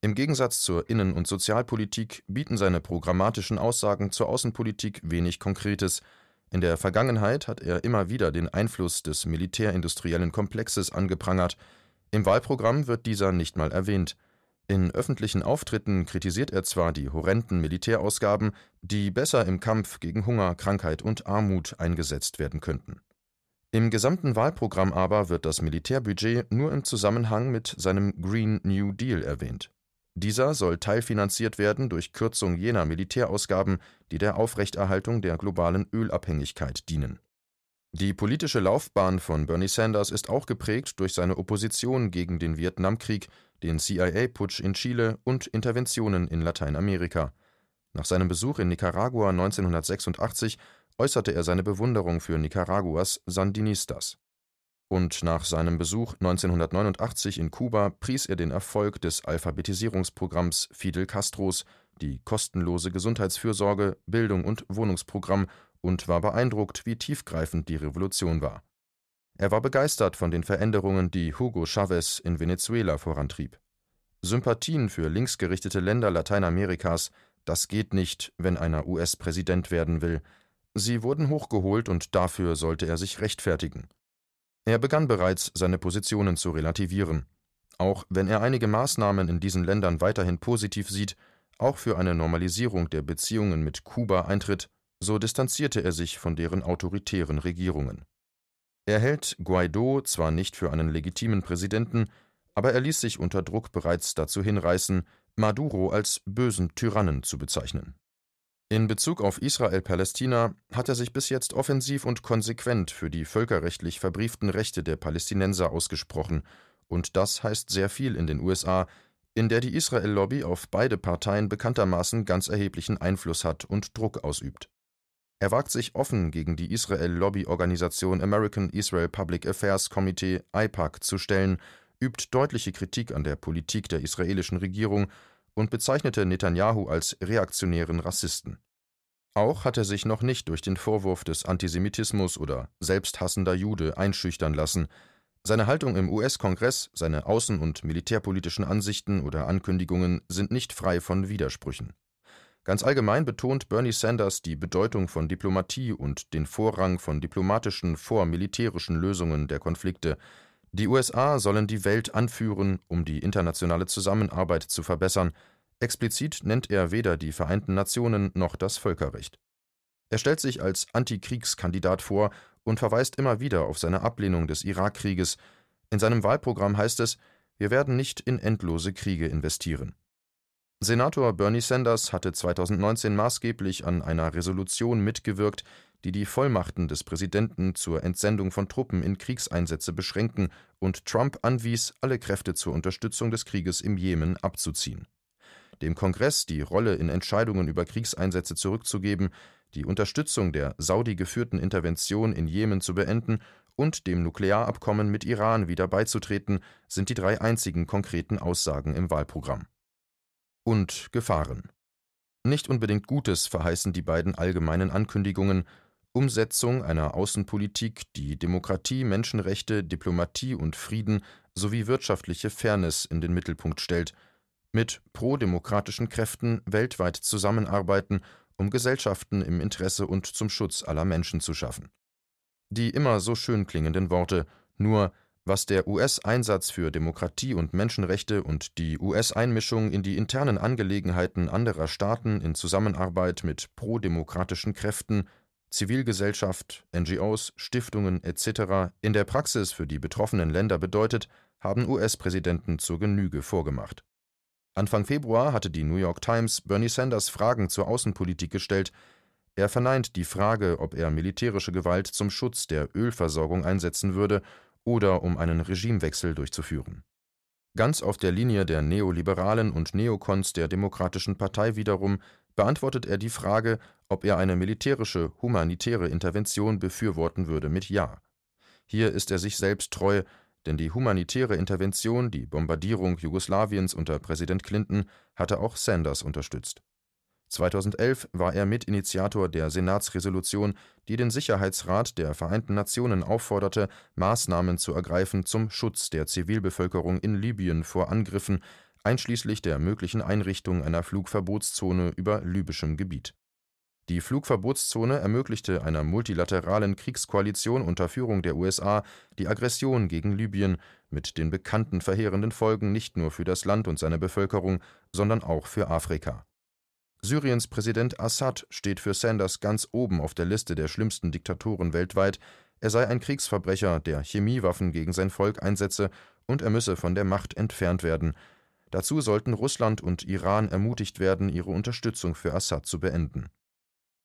Im 0.00 0.14
Gegensatz 0.14 0.60
zur 0.60 0.88
Innen- 0.88 1.14
und 1.14 1.26
Sozialpolitik 1.26 2.22
bieten 2.28 2.56
seine 2.56 2.80
programmatischen 2.80 3.58
Aussagen 3.58 4.12
zur 4.12 4.28
Außenpolitik 4.28 5.00
wenig 5.02 5.40
Konkretes, 5.40 6.02
in 6.52 6.60
der 6.60 6.76
Vergangenheit 6.76 7.48
hat 7.48 7.60
er 7.60 7.82
immer 7.82 8.10
wieder 8.10 8.30
den 8.30 8.48
Einfluss 8.48 9.02
des 9.02 9.26
militärindustriellen 9.26 10.32
Komplexes 10.32 10.92
angeprangert, 10.92 11.56
im 12.10 12.26
Wahlprogramm 12.26 12.86
wird 12.86 13.06
dieser 13.06 13.32
nicht 13.32 13.56
mal 13.56 13.72
erwähnt. 13.72 14.16
In 14.68 14.90
öffentlichen 14.90 15.42
Auftritten 15.42 16.04
kritisiert 16.04 16.50
er 16.50 16.62
zwar 16.62 16.92
die 16.92 17.08
horrenden 17.08 17.62
Militärausgaben, 17.62 18.52
die 18.82 19.10
besser 19.10 19.46
im 19.46 19.60
Kampf 19.60 19.98
gegen 19.98 20.26
Hunger, 20.26 20.54
Krankheit 20.54 21.00
und 21.00 21.26
Armut 21.26 21.76
eingesetzt 21.78 22.38
werden 22.38 22.60
könnten. 22.60 23.00
Im 23.70 23.88
gesamten 23.88 24.36
Wahlprogramm 24.36 24.92
aber 24.92 25.30
wird 25.30 25.46
das 25.46 25.62
Militärbudget 25.62 26.52
nur 26.52 26.70
im 26.70 26.84
Zusammenhang 26.84 27.50
mit 27.50 27.74
seinem 27.78 28.20
Green 28.20 28.60
New 28.62 28.92
Deal 28.92 29.22
erwähnt. 29.22 29.70
Dieser 30.14 30.54
soll 30.54 30.78
teilfinanziert 30.78 31.56
werden 31.58 31.88
durch 31.88 32.12
Kürzung 32.12 32.56
jener 32.56 32.84
Militärausgaben, 32.84 33.78
die 34.10 34.18
der 34.18 34.36
Aufrechterhaltung 34.36 35.22
der 35.22 35.38
globalen 35.38 35.88
Ölabhängigkeit 35.92 36.88
dienen. 36.90 37.18
Die 37.92 38.12
politische 38.12 38.60
Laufbahn 38.60 39.18
von 39.18 39.46
Bernie 39.46 39.68
Sanders 39.68 40.10
ist 40.10 40.28
auch 40.28 40.46
geprägt 40.46 41.00
durch 41.00 41.14
seine 41.14 41.36
Opposition 41.36 42.10
gegen 42.10 42.38
den 42.38 42.56
Vietnamkrieg, 42.56 43.28
den 43.62 43.78
CIA-Putsch 43.78 44.60
in 44.60 44.74
Chile 44.74 45.18
und 45.24 45.46
Interventionen 45.46 46.28
in 46.28 46.40
Lateinamerika. 46.40 47.32
Nach 47.94 48.04
seinem 48.04 48.28
Besuch 48.28 48.58
in 48.58 48.68
Nicaragua 48.68 49.30
1986 49.30 50.58
äußerte 50.98 51.34
er 51.34 51.42
seine 51.42 51.62
Bewunderung 51.62 52.20
für 52.20 52.38
Nicaraguas 52.38 53.20
Sandinistas 53.26 54.18
und 54.92 55.22
nach 55.22 55.46
seinem 55.46 55.78
Besuch 55.78 56.12
1989 56.20 57.38
in 57.38 57.50
Kuba 57.50 57.88
pries 57.88 58.26
er 58.26 58.36
den 58.36 58.50
Erfolg 58.50 59.00
des 59.00 59.24
Alphabetisierungsprogramms 59.24 60.68
Fidel 60.70 61.06
Castros, 61.06 61.64
die 62.02 62.20
kostenlose 62.26 62.90
Gesundheitsfürsorge, 62.90 63.96
Bildung 64.06 64.44
und 64.44 64.66
Wohnungsprogramm 64.68 65.46
und 65.80 66.08
war 66.08 66.20
beeindruckt, 66.20 66.84
wie 66.84 66.96
tiefgreifend 66.96 67.70
die 67.70 67.76
Revolution 67.76 68.42
war. 68.42 68.62
Er 69.38 69.50
war 69.50 69.62
begeistert 69.62 70.14
von 70.14 70.30
den 70.30 70.44
Veränderungen, 70.44 71.10
die 71.10 71.32
Hugo 71.32 71.64
Chavez 71.64 72.18
in 72.18 72.38
Venezuela 72.38 72.98
vorantrieb. 72.98 73.58
Sympathien 74.20 74.90
für 74.90 75.08
linksgerichtete 75.08 75.80
Länder 75.80 76.10
Lateinamerikas, 76.10 77.12
das 77.46 77.66
geht 77.66 77.94
nicht, 77.94 78.34
wenn 78.36 78.58
einer 78.58 78.86
US-Präsident 78.86 79.70
werden 79.70 80.02
will, 80.02 80.20
sie 80.74 81.02
wurden 81.02 81.30
hochgeholt 81.30 81.88
und 81.88 82.14
dafür 82.14 82.56
sollte 82.56 82.86
er 82.86 82.98
sich 82.98 83.22
rechtfertigen. 83.22 83.88
Er 84.64 84.78
begann 84.78 85.08
bereits, 85.08 85.50
seine 85.54 85.78
Positionen 85.78 86.36
zu 86.36 86.50
relativieren. 86.50 87.26
Auch 87.78 88.04
wenn 88.08 88.28
er 88.28 88.42
einige 88.42 88.68
Maßnahmen 88.68 89.28
in 89.28 89.40
diesen 89.40 89.64
Ländern 89.64 90.00
weiterhin 90.00 90.38
positiv 90.38 90.88
sieht, 90.88 91.16
auch 91.58 91.78
für 91.78 91.98
eine 91.98 92.14
Normalisierung 92.14 92.88
der 92.90 93.02
Beziehungen 93.02 93.62
mit 93.62 93.84
Kuba 93.84 94.22
eintritt, 94.22 94.68
so 95.00 95.18
distanzierte 95.18 95.82
er 95.82 95.92
sich 95.92 96.18
von 96.18 96.36
deren 96.36 96.62
autoritären 96.62 97.38
Regierungen. 97.38 98.04
Er 98.86 99.00
hält 99.00 99.36
Guaido 99.42 100.00
zwar 100.02 100.30
nicht 100.30 100.56
für 100.56 100.72
einen 100.72 100.90
legitimen 100.90 101.42
Präsidenten, 101.42 102.08
aber 102.54 102.72
er 102.72 102.80
ließ 102.80 103.00
sich 103.00 103.18
unter 103.18 103.42
Druck 103.42 103.72
bereits 103.72 104.14
dazu 104.14 104.42
hinreißen, 104.42 105.06
Maduro 105.36 105.90
als 105.90 106.20
bösen 106.26 106.74
Tyrannen 106.74 107.22
zu 107.22 107.38
bezeichnen. 107.38 107.94
In 108.72 108.86
Bezug 108.86 109.20
auf 109.20 109.36
Israel-Palästina 109.42 110.54
hat 110.72 110.88
er 110.88 110.94
sich 110.94 111.12
bis 111.12 111.28
jetzt 111.28 111.52
offensiv 111.52 112.06
und 112.06 112.22
konsequent 112.22 112.90
für 112.90 113.10
die 113.10 113.26
völkerrechtlich 113.26 114.00
verbrieften 114.00 114.48
Rechte 114.48 114.82
der 114.82 114.96
Palästinenser 114.96 115.70
ausgesprochen, 115.70 116.42
und 116.88 117.18
das 117.18 117.42
heißt 117.42 117.68
sehr 117.68 117.90
viel 117.90 118.16
in 118.16 118.26
den 118.26 118.40
USA, 118.40 118.86
in 119.34 119.50
der 119.50 119.60
die 119.60 119.74
Israel-Lobby 119.74 120.44
auf 120.44 120.70
beide 120.70 120.96
Parteien 120.96 121.50
bekanntermaßen 121.50 122.24
ganz 122.24 122.48
erheblichen 122.48 122.96
Einfluss 122.96 123.44
hat 123.44 123.66
und 123.66 123.98
Druck 123.98 124.24
ausübt. 124.24 124.70
Er 125.38 125.50
wagt 125.50 125.70
sich 125.70 125.94
offen 125.94 126.30
gegen 126.30 126.56
die 126.56 126.72
Israel-Lobby-Organisation 126.72 128.22
American 128.22 128.70
Israel 128.70 129.10
Public 129.10 129.46
Affairs 129.46 129.90
Committee 129.90 130.40
(AIPAC) 130.52 131.04
zu 131.04 131.18
stellen 131.18 131.58
übt 132.00 132.28
deutliche 132.30 132.72
Kritik 132.72 133.14
an 133.14 133.22
der 133.22 133.36
Politik 133.36 133.90
der 133.90 134.00
israelischen 134.00 134.56
Regierung 134.56 135.08
und 135.54 135.70
bezeichnete 135.70 136.24
Netanyahu 136.26 136.88
als 136.88 137.16
reaktionären 137.22 138.00
Rassisten. 138.00 138.58
Auch 139.34 139.64
hat 139.64 139.78
er 139.78 139.84
sich 139.84 140.04
noch 140.04 140.22
nicht 140.22 140.48
durch 140.48 140.60
den 140.60 140.76
Vorwurf 140.76 141.24
des 141.24 141.44
Antisemitismus 141.44 142.36
oder 142.36 142.68
selbsthassender 142.80 143.54
Jude 143.54 143.96
einschüchtern 143.96 144.52
lassen. 144.52 144.88
Seine 145.44 145.66
Haltung 145.66 145.96
im 145.96 146.10
US-Kongress, 146.10 146.90
seine 146.92 147.26
außen- 147.26 147.58
und 147.58 147.82
militärpolitischen 147.82 148.64
Ansichten 148.64 149.22
oder 149.22 149.48
Ankündigungen 149.48 150.20
sind 150.28 150.50
nicht 150.50 150.72
frei 150.72 151.00
von 151.00 151.28
Widersprüchen. 151.28 151.94
Ganz 152.64 152.84
allgemein 152.84 153.24
betont 153.24 153.68
Bernie 153.68 153.90
Sanders 153.90 154.40
die 154.40 154.54
Bedeutung 154.54 155.08
von 155.08 155.28
Diplomatie 155.28 155.92
und 155.92 156.32
den 156.32 156.46
Vorrang 156.46 157.00
von 157.00 157.20
diplomatischen 157.20 157.96
vor 157.96 158.24
militärischen 158.24 158.96
Lösungen 158.96 159.48
der 159.48 159.58
Konflikte. 159.58 160.16
Die 160.74 160.88
USA 160.88 161.38
sollen 161.38 161.66
die 161.66 161.84
Welt 161.84 162.14
anführen, 162.14 162.80
um 162.88 163.04
die 163.04 163.18
internationale 163.18 163.84
Zusammenarbeit 163.84 164.62
zu 164.62 164.82
verbessern. 164.82 165.32
Explizit 165.80 166.40
nennt 166.44 166.70
er 166.70 166.90
weder 166.90 167.18
die 167.18 167.32
Vereinten 167.32 167.74
Nationen 167.74 168.30
noch 168.34 168.56
das 168.56 168.78
Völkerrecht. 168.78 169.38
Er 170.08 170.16
stellt 170.16 170.40
sich 170.40 170.62
als 170.62 170.86
Antikriegskandidat 170.94 172.00
vor 172.00 172.30
und 172.64 172.78
verweist 172.78 173.16
immer 173.16 173.38
wieder 173.38 173.66
auf 173.66 173.78
seine 173.78 174.00
Ablehnung 174.00 174.46
des 174.46 174.64
Irakkrieges. 174.64 175.36
In 175.90 175.98
seinem 175.98 176.22
Wahlprogramm 176.22 176.78
heißt 176.78 177.00
es, 177.00 177.18
wir 177.58 177.70
werden 177.70 177.96
nicht 177.96 178.20
in 178.20 178.38
endlose 178.38 178.94
Kriege 178.94 179.26
investieren. 179.26 179.94
Senator 180.80 181.34
Bernie 181.34 181.60
Sanders 181.60 182.12
hatte 182.14 182.32
2019 182.32 183.14
maßgeblich 183.14 183.84
an 183.84 184.00
einer 184.00 184.34
Resolution 184.34 185.00
mitgewirkt, 185.00 185.64
die 186.04 186.12
die 186.12 186.26
Vollmachten 186.26 186.88
des 186.88 187.04
Präsidenten 187.04 187.74
zur 187.74 188.02
Entsendung 188.02 188.50
von 188.50 188.68
Truppen 188.68 189.02
in 189.02 189.18
Kriegseinsätze 189.18 189.92
beschränken 189.92 190.48
und 190.78 191.06
Trump 191.06 191.38
anwies, 191.42 191.94
alle 192.00 192.18
Kräfte 192.18 192.54
zur 192.54 192.72
Unterstützung 192.72 193.30
des 193.30 193.44
Krieges 193.44 193.80
im 193.80 193.96
Jemen 193.96 194.36
abzuziehen. 194.38 195.06
Dem 195.80 195.94
Kongress 195.94 196.46
die 196.46 196.60
Rolle 196.60 196.94
in 196.94 197.08
Entscheidungen 197.08 197.68
über 197.68 197.84
Kriegseinsätze 197.84 198.54
zurückzugeben, 198.54 199.30
die 199.74 199.84
Unterstützung 199.84 200.52
der 200.52 200.74
Saudi 200.78 201.16
geführten 201.16 201.58
Intervention 201.58 202.32
in 202.32 202.46
Jemen 202.46 202.80
zu 202.80 202.94
beenden 202.94 203.38
und 203.74 204.06
dem 204.06 204.22
Nuklearabkommen 204.22 205.10
mit 205.10 205.24
Iran 205.24 205.66
wieder 205.66 205.88
beizutreten, 205.88 206.60
sind 206.88 207.08
die 207.08 207.14
drei 207.14 207.40
einzigen 207.40 207.86
konkreten 207.86 208.38
Aussagen 208.38 208.94
im 208.94 209.10
Wahlprogramm. 209.10 209.66
Und 210.64 211.08
Gefahren. 211.10 211.70
Nicht 212.44 212.68
unbedingt 212.68 213.06
Gutes 213.06 213.46
verheißen 213.46 213.92
die 213.92 214.02
beiden 214.02 214.34
allgemeinen 214.34 214.90
Ankündigungen, 214.90 215.64
Umsetzung 216.12 216.84
einer 216.84 217.14
Außenpolitik, 217.14 218.12
die 218.14 218.38
Demokratie, 218.38 219.04
Menschenrechte, 219.04 219.82
Diplomatie 219.82 220.54
und 220.54 220.76
Frieden 220.76 221.24
sowie 221.54 221.86
wirtschaftliche 221.86 222.50
Fairness 222.50 223.06
in 223.06 223.20
den 223.20 223.32
Mittelpunkt 223.32 223.80
stellt, 223.80 224.12
mit 224.72 225.00
prodemokratischen 225.12 226.08
Kräften 226.08 226.60
weltweit 226.66 227.16
zusammenarbeiten, 227.16 228.20
um 228.56 228.70
Gesellschaften 228.70 229.42
im 229.42 229.60
Interesse 229.60 230.06
und 230.06 230.26
zum 230.26 230.48
Schutz 230.48 230.82
aller 230.82 231.04
Menschen 231.04 231.40
zu 231.40 231.54
schaffen. 231.54 231.88
Die 232.70 232.90
immer 232.90 233.20
so 233.20 233.34
schön 233.34 233.66
klingenden 233.66 234.10
Worte, 234.10 234.46
nur 234.78 235.12
was 235.44 235.66
der 235.66 235.88
US-Einsatz 235.88 236.70
für 236.70 236.90
Demokratie 236.90 237.54
und 237.54 237.74
Menschenrechte 237.74 238.42
und 238.42 238.78
die 238.78 238.98
US-Einmischung 238.98 239.90
in 239.90 240.02
die 240.02 240.16
internen 240.16 240.56
Angelegenheiten 240.56 241.48
anderer 241.48 241.88
Staaten 241.88 242.40
in 242.40 242.54
Zusammenarbeit 242.54 243.42
mit 243.42 243.74
prodemokratischen 243.74 244.72
Kräften 244.72 245.26
Zivilgesellschaft, 245.72 246.84
NGOs, 246.94 247.52
Stiftungen 247.56 248.22
etc. 248.22 248.92
in 249.00 249.12
der 249.12 249.24
Praxis 249.24 249.72
für 249.72 249.86
die 249.86 249.98
betroffenen 249.98 250.50
Länder 250.50 250.78
bedeutet, 250.78 251.28
haben 251.60 251.88
US-Präsidenten 251.88 252.78
zur 252.78 252.98
Genüge 252.98 253.42
vorgemacht. 253.42 254.04
Anfang 254.74 255.06
Februar 255.06 255.52
hatte 255.52 255.70
die 255.70 255.82
New 255.82 255.96
York 255.96 256.20
Times 256.20 256.60
Bernie 256.60 256.88
Sanders 256.88 257.28
Fragen 257.28 257.68
zur 257.68 257.88
Außenpolitik 257.88 258.50
gestellt. 258.50 258.92
Er 259.54 259.68
verneint 259.68 260.16
die 260.16 260.24
Frage, 260.24 260.78
ob 260.78 260.94
er 260.94 261.10
militärische 261.10 261.72
Gewalt 261.72 262.06
zum 262.06 262.30
Schutz 262.30 262.66
der 262.66 262.88
Ölversorgung 262.94 263.64
einsetzen 263.64 264.14
würde 264.14 264.42
oder 264.84 265.22
um 265.22 265.38
einen 265.38 265.60
Regimewechsel 265.60 266.34
durchzuführen. 266.34 267.02
Ganz 267.76 268.02
auf 268.02 268.18
der 268.18 268.32
Linie 268.32 268.66
der 268.66 268.82
Neoliberalen 268.82 269.72
und 269.72 269.94
Neokons 269.94 270.52
der 270.52 270.68
Demokratischen 270.68 271.38
Partei 271.38 271.76
wiederum 271.76 272.18
beantwortet 272.54 273.06
er 273.06 273.18
die 273.18 273.30
Frage, 273.30 273.78
ob 274.08 274.24
er 274.24 274.36
eine 274.36 274.56
militärische, 274.56 275.32
humanitäre 275.40 276.08
Intervention 276.08 276.78
befürworten 276.78 277.46
würde 277.46 277.68
mit 277.68 277.88
Ja. 277.88 278.20
Hier 278.86 279.12
ist 279.12 279.30
er 279.30 279.38
sich 279.38 279.56
selbst 279.56 279.92
treu, 279.92 280.22
denn 280.66 280.76
die 280.76 280.90
humanitäre 280.90 281.56
Intervention, 281.56 282.30
die 282.30 282.46
Bombardierung 282.46 283.18
Jugoslawiens 283.18 283.94
unter 283.94 284.18
Präsident 284.18 284.62
Clinton, 284.62 285.04
hatte 285.34 285.58
auch 285.58 285.76
Sanders 285.76 286.22
unterstützt. 286.22 286.82
2011 287.48 288.28
war 288.32 288.54
er 288.54 288.64
Mitinitiator 288.64 289.48
der 289.48 289.68
Senatsresolution, 289.68 290.74
die 291.08 291.16
den 291.16 291.30
Sicherheitsrat 291.30 292.16
der 292.16 292.32
Vereinten 292.32 292.74
Nationen 292.74 293.22
aufforderte, 293.22 293.88
Maßnahmen 294.14 294.78
zu 294.78 294.94
ergreifen 294.94 295.44
zum 295.44 295.68
Schutz 295.68 296.08
der 296.08 296.26
Zivilbevölkerung 296.26 297.18
in 297.18 297.34
Libyen 297.34 297.84
vor 297.84 298.10
Angriffen, 298.10 298.62
einschließlich 299.04 299.62
der 299.62 299.78
möglichen 299.78 300.22
Einrichtung 300.22 300.82
einer 300.82 301.02
Flugverbotszone 301.02 302.12
über 302.16 302.42
libyschem 302.42 302.96
Gebiet. 302.96 303.34
Die 304.08 304.20
Flugverbotszone 304.20 305.18
ermöglichte 305.18 305.84
einer 305.84 306.02
multilateralen 306.02 306.96
Kriegskoalition 306.96 307.82
unter 307.82 308.08
Führung 308.08 308.42
der 308.42 308.56
USA 308.56 309.04
die 309.38 309.46
Aggression 309.46 310.08
gegen 310.08 310.36
Libyen 310.36 310.78
mit 311.08 311.38
den 311.38 311.50
bekannten 311.50 312.00
verheerenden 312.00 312.50
Folgen 312.50 312.90
nicht 312.90 313.16
nur 313.16 313.30
für 313.30 313.44
das 313.44 313.64
Land 313.64 313.86
und 313.86 313.98
seine 313.98 314.18
Bevölkerung, 314.18 314.80
sondern 315.12 315.42
auch 315.42 315.66
für 315.66 315.88
Afrika. 315.88 316.44
Syriens 317.22 317.68
Präsident 317.68 318.18
Assad 318.18 318.66
steht 318.70 318.98
für 318.98 319.14
Sanders 319.14 319.60
ganz 319.60 319.88
oben 319.92 320.20
auf 320.20 320.34
der 320.34 320.46
Liste 320.46 320.74
der 320.74 320.88
schlimmsten 320.88 321.30
Diktatoren 321.30 321.92
weltweit, 321.92 322.40
er 322.80 322.90
sei 322.90 323.06
ein 323.06 323.20
Kriegsverbrecher, 323.20 324.00
der 324.00 324.24
Chemiewaffen 324.24 324.90
gegen 324.90 325.12
sein 325.12 325.30
Volk 325.30 325.62
einsetze, 325.62 326.10
und 326.46 326.62
er 326.62 326.70
müsse 326.70 326.96
von 326.96 327.14
der 327.14 327.22
Macht 327.22 327.56
entfernt 327.56 328.02
werden, 328.02 328.34
Dazu 328.92 329.22
sollten 329.22 329.54
Russland 329.54 330.02
und 330.02 330.22
Iran 330.22 330.68
ermutigt 330.68 331.18
werden, 331.18 331.48
ihre 331.48 331.70
Unterstützung 331.70 332.34
für 332.34 332.52
Assad 332.52 332.84
zu 332.84 333.00
beenden. 333.00 333.48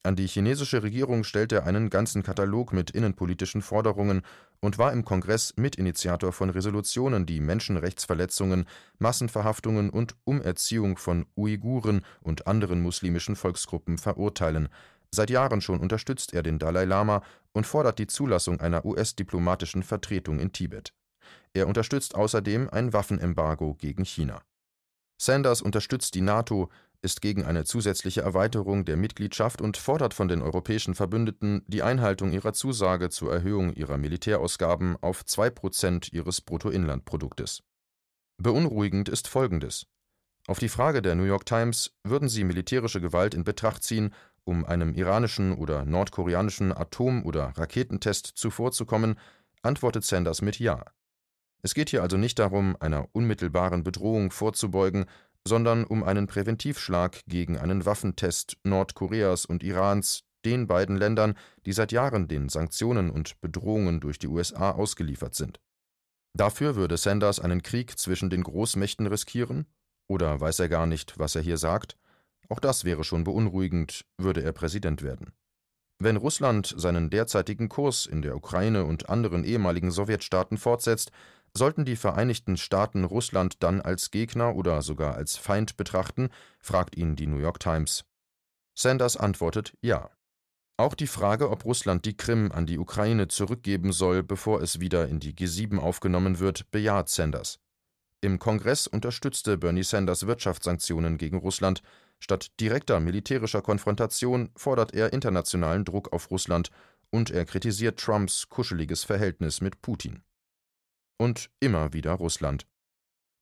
An 0.03 0.17
die 0.17 0.27
chinesische 0.27 0.83
Regierung 0.83 1.24
stellte 1.24 1.55
er 1.55 1.65
einen 1.65 1.89
ganzen 1.89 2.21
Katalog 2.21 2.74
mit 2.74 2.91
innenpolitischen 2.91 3.62
Forderungen 3.62 4.21
und 4.59 4.77
war 4.77 4.91
im 4.91 5.05
Kongress 5.05 5.53
Mitinitiator 5.55 6.33
von 6.33 6.50
Resolutionen, 6.50 7.25
die 7.25 7.39
Menschenrechtsverletzungen, 7.39 8.65
Massenverhaftungen 9.00 9.89
und 9.89 10.15
Umerziehung 10.25 10.97
von 10.97 11.25
Uiguren 11.38 12.01
und 12.21 12.45
anderen 12.45 12.81
muslimischen 12.81 13.38
Volksgruppen 13.38 13.97
verurteilen. 13.97 14.67
Seit 15.12 15.29
Jahren 15.29 15.62
schon 15.62 15.79
unterstützt 15.79 16.33
er 16.33 16.43
den 16.43 16.59
Dalai 16.59 16.83
Lama 16.83 17.24
und 17.53 17.65
fordert 17.65 18.00
die 18.00 18.07
Zulassung 18.07 18.59
einer 18.59 18.83
US-diplomatischen 18.86 19.83
Vertretung 19.83 20.39
in 20.39 20.51
Tibet. 20.51 20.93
Er 21.53 21.67
unterstützt 21.67 22.15
außerdem 22.15 22.69
ein 22.69 22.91
Waffenembargo 22.91 23.75
gegen 23.75 24.03
China. 24.03 24.41
Sanders 25.17 25.62
unterstützt 25.62 26.15
die 26.15 26.21
NATO, 26.21 26.69
ist 27.01 27.21
gegen 27.21 27.45
eine 27.45 27.63
zusätzliche 27.63 28.21
Erweiterung 28.21 28.86
der 28.86 28.97
Mitgliedschaft 28.97 29.62
und 29.62 29.77
fordert 29.77 30.13
von 30.13 30.27
den 30.27 30.41
europäischen 30.41 30.95
Verbündeten 30.95 31.63
die 31.67 31.83
Einhaltung 31.83 32.31
ihrer 32.31 32.53
Zusage 32.53 33.09
zur 33.09 33.31
Erhöhung 33.31 33.74
ihrer 33.74 33.97
Militärausgaben 33.97 34.97
auf 35.01 35.24
2 35.25 35.50
Prozent 35.51 36.12
ihres 36.12 36.41
Bruttoinlandproduktes. 36.41 37.62
Beunruhigend 38.38 39.09
ist 39.09 39.27
Folgendes. 39.27 39.88
Auf 40.47 40.59
die 40.59 40.69
Frage 40.69 41.01
der 41.01 41.15
New 41.15 41.24
York 41.24 41.45
Times, 41.45 41.91
würden 42.03 42.29
sie 42.29 42.43
militärische 42.43 43.01
Gewalt 43.01 43.33
in 43.33 43.43
Betracht 43.43 43.83
ziehen, 43.83 44.13
um 44.43 44.65
einem 44.65 44.93
iranischen 44.93 45.57
oder 45.57 45.83
nordkoreanischen 45.86 46.71
Atom- 46.71 47.25
oder 47.25 47.53
Raketentest 47.57 48.25
zuvorzukommen, 48.25 49.19
antwortet 49.62 50.05
Sanders 50.05 50.41
mit 50.41 50.59
Ja. 50.59 50.86
Es 51.67 51.74
geht 51.74 51.89
hier 51.89 52.01
also 52.01 52.15
nicht 52.15 52.39
darum, 52.39 52.77
einer 52.79 53.09
unmittelbaren 53.12 53.83
Bedrohung 53.83 54.31
vorzubeugen, 54.31 55.03
sondern 55.45 55.83
um 55.83 56.01
einen 56.01 56.25
Präventivschlag 56.25 57.19
gegen 57.27 57.57
einen 57.57 57.86
Waffentest 57.86 58.55
Nordkoreas 58.63 59.43
und 59.43 59.63
Irans, 59.63 60.24
den 60.45 60.67
beiden 60.67 60.95
Ländern, 60.95 61.38
die 61.65 61.74
seit 61.74 61.91
Jahren 61.91 62.29
den 62.29 62.47
Sanktionen 62.47 63.09
und 63.09 63.41
Bedrohungen 63.41 64.00
durch 64.00 64.17
die 64.17 64.29
USA 64.29 64.71
ausgeliefert 64.71 65.36
sind. 65.36 65.59
Dafür 66.33 66.77
würde 66.77 66.95
Sanders 66.95 67.41
einen 67.41 67.62
Krieg 67.63 68.00
zwischen 68.00 68.29
den 68.29 68.43
Großmächten 68.43 69.05
riskieren? 69.05 69.65
Oder 70.07 70.39
weiß 70.39 70.59
er 70.59 70.69
gar 70.69 70.86
nicht, 70.86 71.19
was 71.19 71.36
er 71.36 71.41
hier 71.41 71.57
sagt? 71.57 71.97
Auch 72.47 72.62
das 72.62 72.86
wäre 72.86 73.03
schon 73.03 73.25
beunruhigend, 73.25 74.05
würde 74.17 74.41
er 74.41 74.53
Präsident 74.53 75.03
werden. 75.03 75.33
Wenn 76.00 76.15
Russland 76.15 76.75
seinen 76.77 77.09
derzeitigen 77.09 77.69
Kurs 77.69 78.05
in 78.05 78.21
der 78.21 78.36
Ukraine 78.36 78.86
und 78.86 79.09
anderen 79.09 79.43
ehemaligen 79.43 79.89
Sowjetstaaten 79.89 80.57
fortsetzt, 80.57 81.12
sollten 81.53 81.85
die 81.85 81.95
Vereinigten 81.95 82.57
Staaten 82.57 83.03
Russland 83.03 83.63
dann 83.63 83.81
als 83.81 84.11
Gegner 84.11 84.55
oder 84.55 84.81
sogar 84.81 85.15
als 85.15 85.37
Feind 85.37 85.77
betrachten, 85.77 86.29
fragt 86.59 86.95
ihn 86.95 87.15
die 87.15 87.27
New 87.27 87.39
York 87.39 87.59
Times. 87.59 88.05
Sanders 88.75 89.17
antwortet 89.17 89.73
ja. 89.81 90.09
Auch 90.79 90.93
die 90.93 91.07
Frage, 91.07 91.49
ob 91.49 91.65
Russland 91.65 92.05
die 92.05 92.15
Krim 92.15 92.51
an 92.51 92.67
die 92.67 92.77
Ukraine 92.77 93.27
zurückgeben 93.27 93.91
soll, 93.91 94.21
bevor 94.21 94.61
es 94.61 94.79
wieder 94.79 95.07
in 95.07 95.19
die 95.19 95.33
G7 95.33 95.79
aufgenommen 95.79 96.37
wird, 96.37 96.69
bejaht 96.69 97.09
Sanders. 97.09 97.59
Im 98.21 98.37
Kongress 98.37 98.85
unterstützte 98.85 99.57
Bernie 99.57 99.83
Sanders 99.83 100.27
Wirtschaftssanktionen 100.27 101.17
gegen 101.17 101.37
Russland. 101.37 101.81
Statt 102.19 102.51
direkter 102.59 102.99
militärischer 102.99 103.61
Konfrontation 103.61 104.49
fordert 104.55 104.93
er 104.93 105.13
internationalen 105.13 105.85
Druck 105.85 106.13
auf 106.13 106.29
Russland 106.29 106.71
und 107.09 107.31
er 107.31 107.45
kritisiert 107.45 107.99
Trumps 107.99 108.49
kuscheliges 108.49 109.03
Verhältnis 109.03 109.61
mit 109.61 109.81
Putin. 109.81 110.23
Und 111.17 111.50
immer 111.59 111.93
wieder 111.93 112.13
Russland. 112.13 112.67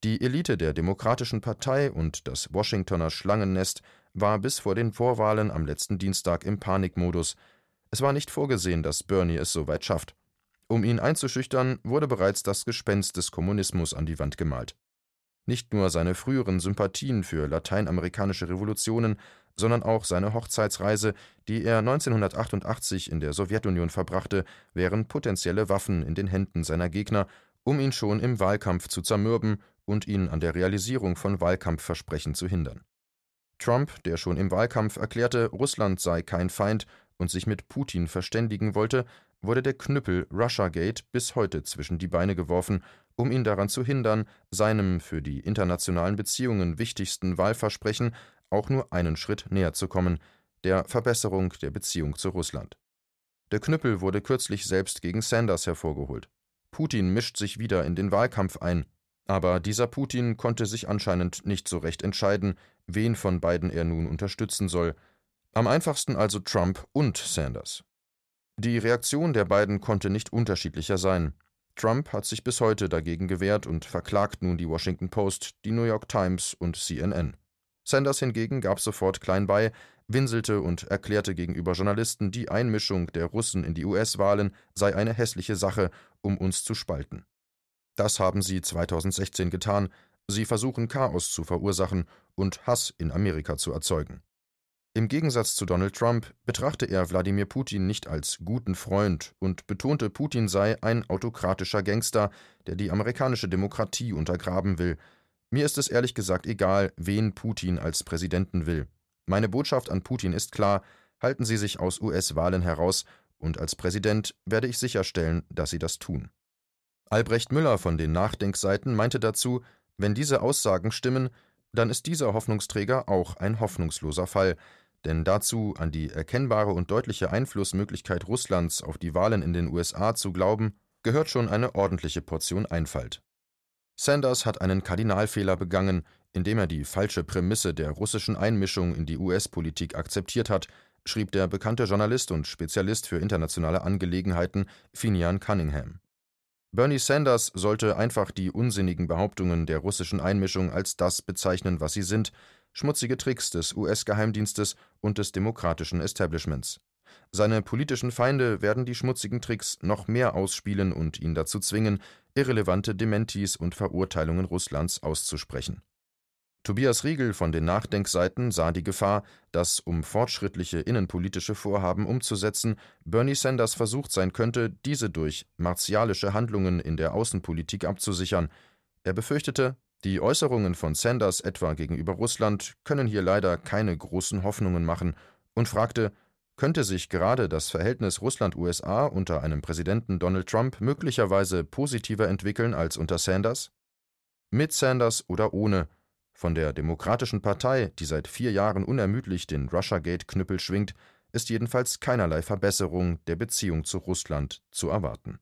Die 0.04 0.22
Elite 0.22 0.58
der 0.58 0.74
Demokratischen 0.74 1.42
Partei 1.42 1.92
und 1.92 2.28
das 2.28 2.54
Washingtoner 2.54 3.10
Schlangennest 3.10 3.82
war 4.14 4.40
bis 4.40 4.60
vor 4.60 4.76
den 4.76 4.94
Vorwahlen 4.94 5.52
am 5.52 5.66
letzten 5.66 5.98
Dienstag 5.98 6.46
im 6.46 6.60
Panikmodus. 6.60 7.36
Es 7.92 8.02
war 8.02 8.14
nicht 8.14 8.32
vorgesehen, 8.32 8.84
dass 8.84 9.04
Bernie 9.04 9.38
es 9.38 9.52
so 9.52 9.68
weit 9.68 9.84
schafft. 9.84 10.16
Um 10.68 10.84
ihn 10.84 11.00
einzuschüchtern, 11.00 11.80
wurde 11.84 12.08
bereits 12.08 12.44
das 12.44 12.66
Gespenst 12.66 13.18
des 13.18 13.32
Kommunismus 13.32 13.94
an 13.94 14.06
die 14.06 14.18
Wand 14.20 14.38
gemalt. 14.38 14.76
Nicht 15.46 15.74
nur 15.74 15.90
seine 15.90 16.16
früheren 16.16 16.60
Sympathien 16.60 17.24
für 17.24 17.48
lateinamerikanische 17.48 18.50
Revolutionen, 18.50 19.20
sondern 19.58 19.84
auch 19.84 20.06
seine 20.06 20.34
Hochzeitsreise, 20.34 21.14
die 21.48 21.64
er 21.64 21.80
1988 21.80 23.12
in 23.12 23.20
der 23.20 23.34
Sowjetunion 23.34 23.90
verbrachte, 23.90 24.44
wären 24.74 25.08
potenzielle 25.08 25.70
Waffen 25.70 26.04
in 26.04 26.16
den 26.16 26.28
Händen 26.28 26.64
seiner 26.64 26.90
Gegner, 26.90 27.28
um 27.66 27.80
ihn 27.80 27.92
schon 27.92 28.22
im 28.22 28.40
Wahlkampf 28.40 28.88
zu 28.88 29.02
zermürben 29.02 29.62
und 29.84 30.08
ihn 30.08 30.30
an 30.30 30.40
der 30.40 30.56
Realisierung 30.56 31.18
von 31.18 31.42
Wahlkampfversprechen 31.42 32.34
zu 32.34 32.48
hindern. 32.48 32.86
Trump, 33.60 34.04
der 34.04 34.18
schon 34.18 34.38
im 34.38 34.52
Wahlkampf 34.52 34.98
erklärte, 34.98 35.48
Russland 35.48 36.00
sei 36.00 36.22
kein 36.22 36.50
Feind 36.50 36.86
und 37.18 37.30
sich 37.30 37.48
mit 37.48 37.68
Putin 37.68 38.08
verständigen 38.08 38.76
wollte, 38.76 39.06
wurde 39.42 39.62
der 39.62 39.74
Knüppel 39.74 40.28
Russiagate 40.32 41.04
bis 41.12 41.36
heute 41.36 41.64
zwischen 41.64 41.98
die 41.98 42.08
Beine 42.08 42.36
geworfen, 42.36 42.84
um 43.16 43.32
ihn 43.32 43.44
daran 43.44 43.70
zu 43.70 43.84
hindern, 43.84 44.26
seinem 44.52 45.00
für 45.00 45.22
die 45.22 45.40
internationalen 45.40 46.16
Beziehungen 46.16 46.78
wichtigsten 46.78 47.38
Wahlversprechen 47.38 48.14
auch 48.50 48.70
nur 48.70 48.92
einen 48.92 49.16
Schritt 49.16 49.46
näher 49.50 49.74
zu 49.74 49.88
kommen, 49.88 50.20
der 50.64 50.86
Verbesserung 50.86 51.54
der 51.62 51.72
Beziehung 51.72 52.16
zu 52.16 52.30
Russland. 52.30 52.78
Der 53.52 53.60
Knüppel 53.60 54.02
wurde 54.02 54.22
kürzlich 54.22 54.66
selbst 54.66 55.02
gegen 55.02 55.22
Sanders 55.22 55.68
hervorgeholt. 55.68 56.30
Putin 56.76 57.14
mischt 57.14 57.38
sich 57.38 57.58
wieder 57.58 57.86
in 57.86 57.96
den 57.96 58.12
Wahlkampf 58.12 58.58
ein, 58.58 58.86
aber 59.28 59.62
dieser 59.62 59.88
Putin 59.88 60.36
konnte 60.36 60.66
sich 60.66 60.90
anscheinend 60.90 61.46
nicht 61.46 61.70
so 61.70 61.78
recht 61.78 62.04
entscheiden, 62.04 62.56
wen 62.86 63.16
von 63.16 63.40
beiden 63.40 63.70
er 63.70 63.86
nun 63.86 64.08
unterstützen 64.08 64.68
soll. 64.68 64.94
Am 65.54 65.68
einfachsten 65.68 66.18
also 66.18 66.40
Trump 66.40 66.86
und 66.92 67.16
Sanders. 67.16 67.86
Die 68.58 68.78
Reaktion 68.78 69.32
der 69.32 69.46
beiden 69.46 69.80
konnte 69.80 70.10
nicht 70.10 70.34
unterschiedlicher 70.34 70.98
sein. 70.98 71.34
Trump 71.78 72.12
hat 72.12 72.26
sich 72.26 72.44
bis 72.44 72.60
heute 72.60 72.90
dagegen 72.90 73.30
gewehrt 73.30 73.68
und 73.68 73.86
verklagt 73.86 74.44
nun 74.44 74.58
die 74.58 74.68
Washington 74.68 75.10
Post, 75.10 75.52
die 75.64 75.72
New 75.72 75.86
York 75.86 76.10
Times 76.10 76.56
und 76.56 76.76
CNN. 76.76 77.38
Sanders 77.86 78.20
hingegen 78.20 78.60
gab 78.60 78.82
sofort 78.82 79.22
klein 79.22 79.48
bei, 79.48 79.72
winselte 80.08 80.62
und 80.62 80.84
erklärte 80.84 81.36
gegenüber 81.36 81.74
Journalisten, 81.74 82.32
die 82.32 82.50
Einmischung 82.50 83.08
der 83.08 83.26
Russen 83.26 83.64
in 83.64 83.74
die 83.74 83.86
US-Wahlen 83.86 84.54
sei 84.74 84.96
eine 84.96 85.14
hässliche 85.14 85.56
Sache, 85.56 85.92
um 86.22 86.38
uns 86.38 86.64
zu 86.64 86.76
spalten. 86.76 87.26
Das 87.96 88.20
haben 88.20 88.42
sie 88.42 88.62
2016 88.62 89.50
getan. 89.50 89.90
Sie 90.28 90.46
versuchen 90.46 90.88
Chaos 90.88 91.32
zu 91.32 91.44
verursachen 91.44 92.06
und 92.36 92.66
Hass 92.68 92.94
in 92.98 93.12
Amerika 93.12 93.58
zu 93.58 93.72
erzeugen. 93.72 94.22
Im 94.98 95.10
Gegensatz 95.10 95.56
zu 95.56 95.66
Donald 95.66 95.94
Trump 95.94 96.34
betrachte 96.46 96.86
er 96.86 97.10
Wladimir 97.10 97.46
Putin 97.46 97.86
nicht 97.86 98.08
als 98.08 98.38
guten 98.46 98.76
Freund 98.76 99.36
und 99.40 99.68
betonte, 99.68 100.10
Putin 100.10 100.48
sei 100.48 100.82
ein 100.82 101.10
autokratischer 101.10 101.84
Gangster, 101.84 102.32
der 102.66 102.76
die 102.76 102.92
amerikanische 102.92 103.50
Demokratie 103.50 104.14
untergraben 104.14 104.80
will. 104.80 104.98
Mir 105.52 105.66
ist 105.66 105.78
es 105.78 105.90
ehrlich 105.90 106.16
gesagt 106.16 106.48
egal, 106.48 106.94
wen 106.96 107.34
Putin 107.36 107.78
als 107.78 108.06
Präsidenten 108.06 108.68
will. 108.68 108.88
Meine 109.26 109.50
Botschaft 109.50 109.90
an 109.90 110.04
Putin 110.04 110.34
ist 110.34 110.52
klar, 110.52 110.84
halten 111.22 111.46
Sie 111.46 111.58
sich 111.58 111.80
aus 111.80 112.00
US-Wahlen 112.00 112.62
heraus, 112.62 113.06
und 113.38 113.60
als 113.60 113.76
Präsident 113.76 114.36
werde 114.46 114.68
ich 114.68 114.78
sicherstellen, 114.78 115.44
dass 115.50 115.70
Sie 115.70 115.80
das 115.80 116.00
tun. 116.00 116.30
Albrecht 117.10 117.52
Müller 117.52 117.78
von 117.78 117.98
den 117.98 118.12
Nachdenkseiten 118.12 118.96
meinte 118.96 119.20
dazu, 119.20 119.62
wenn 119.98 120.16
diese 120.16 120.42
Aussagen 120.42 120.92
stimmen, 120.92 121.30
dann 121.74 121.90
ist 121.90 122.06
dieser 122.06 122.34
Hoffnungsträger 122.34 123.10
auch 123.10 123.36
ein 123.38 123.60
hoffnungsloser 123.60 124.28
Fall, 124.28 124.56
denn 125.04 125.24
dazu 125.24 125.76
an 125.78 125.92
die 125.92 126.10
erkennbare 126.10 126.72
und 126.72 126.90
deutliche 126.90 127.32
Einflussmöglichkeit 127.32 128.28
Russlands 128.28 128.82
auf 128.82 128.98
die 128.98 129.14
Wahlen 129.14 129.42
in 129.42 129.54
den 129.54 129.72
USA 129.72 130.16
zu 130.16 130.34
glauben, 130.34 130.80
gehört 131.04 131.30
schon 131.30 131.48
eine 131.48 131.76
ordentliche 131.76 132.22
Portion 132.22 132.66
Einfalt. 132.66 133.22
Sanders 133.96 134.46
hat 134.46 134.62
einen 134.62 134.84
Kardinalfehler 134.84 135.56
begangen, 135.56 136.04
indem 136.34 136.58
er 136.58 136.68
die 136.68 136.84
falsche 136.84 137.24
Prämisse 137.24 137.74
der 137.74 137.92
russischen 137.92 138.36
Einmischung 138.36 138.94
in 138.94 139.06
die 139.06 139.18
US-Politik 139.18 139.96
akzeptiert 139.96 140.50
hat, 140.50 140.68
schrieb 141.06 141.32
der 141.32 141.48
bekannte 141.48 141.86
Journalist 141.86 142.32
und 142.32 142.48
Spezialist 142.48 143.08
für 143.08 143.18
internationale 143.18 143.84
Angelegenheiten 143.84 144.66
Finian 144.94 145.40
Cunningham. 145.40 146.00
Bernie 146.72 147.00
Sanders 147.00 147.52
sollte 147.54 147.96
einfach 147.96 148.32
die 148.32 148.52
unsinnigen 148.52 149.08
Behauptungen 149.08 149.66
der 149.66 149.78
russischen 149.78 150.20
Einmischung 150.20 150.72
als 150.72 150.98
das 150.98 151.22
bezeichnen, 151.22 151.80
was 151.80 151.94
sie 151.94 152.02
sind, 152.02 152.34
schmutzige 152.74 153.16
Tricks 153.16 153.50
des 153.50 153.74
US-Geheimdienstes 153.74 154.76
und 155.00 155.18
des 155.18 155.32
demokratischen 155.32 156.02
Establishments. 156.02 156.82
Seine 157.32 157.62
politischen 157.62 158.12
Feinde 158.12 158.62
werden 158.62 158.86
die 158.86 158.96
schmutzigen 158.96 159.42
Tricks 159.42 159.78
noch 159.82 160.08
mehr 160.08 160.36
ausspielen 160.36 160.94
und 160.94 161.20
ihn 161.20 161.36
dazu 161.36 161.60
zwingen, 161.60 162.02
irrelevante 162.34 162.96
Dementis 162.96 163.56
und 163.56 163.76
Verurteilungen 163.76 164.46
Russlands 164.46 165.04
auszusprechen. 165.04 165.82
Tobias 166.66 167.04
Riegel 167.04 167.34
von 167.34 167.52
den 167.52 167.64
Nachdenkseiten 167.66 168.50
sah 168.52 168.72
die 168.72 168.84
Gefahr, 168.84 169.24
dass, 169.52 169.80
um 169.80 170.02
fortschrittliche 170.02 170.80
innenpolitische 170.80 171.54
Vorhaben 171.54 172.08
umzusetzen, 172.08 172.78
Bernie 173.04 173.36
Sanders 173.36 173.76
versucht 173.76 174.12
sein 174.12 174.34
könnte, 174.34 174.72
diese 174.84 175.12
durch 175.12 175.46
martialische 175.58 176.34
Handlungen 176.34 176.80
in 176.80 176.98
der 176.98 177.14
Außenpolitik 177.14 177.86
abzusichern. 177.86 178.50
Er 179.04 179.14
befürchtete, 179.14 179.76
die 180.04 180.20
Äußerungen 180.20 180.74
von 180.74 180.96
Sanders 180.96 181.40
etwa 181.40 181.74
gegenüber 181.74 182.14
Russland 182.14 182.74
können 182.84 183.06
hier 183.06 183.22
leider 183.22 183.58
keine 183.58 183.96
großen 183.96 184.42
Hoffnungen 184.42 184.86
machen 184.86 185.16
und 185.54 185.68
fragte, 185.68 186.12
könnte 186.56 186.84
sich 186.84 187.10
gerade 187.10 187.50
das 187.50 187.70
Verhältnis 187.70 188.22
Russland-USA 188.22 189.06
unter 189.06 189.44
einem 189.44 189.62
Präsidenten 189.62 190.20
Donald 190.20 190.48
Trump 190.48 190.80
möglicherweise 190.80 191.64
positiver 191.64 192.28
entwickeln 192.28 192.74
als 192.74 192.98
unter 192.98 193.18
Sanders? 193.18 193.72
Mit 194.52 194.72
Sanders 194.72 195.26
oder 195.28 195.54
ohne, 195.54 195.90
von 196.34 196.56
der 196.56 196.74
Demokratischen 196.74 197.42
Partei, 197.42 197.92
die 198.00 198.06
seit 198.06 198.28
vier 198.28 198.52
Jahren 198.52 198.84
unermüdlich 198.84 199.48
den 199.48 199.70
Russiagate-Knüppel 199.70 200.60
schwingt, 200.60 200.94
ist 201.32 201.50
jedenfalls 201.50 202.00
keinerlei 202.00 202.42
Verbesserung 202.42 203.20
der 203.26 203.36
Beziehung 203.36 203.84
zu 203.84 203.98
Russland 203.98 204.62
zu 204.72 204.90
erwarten. 204.90 205.40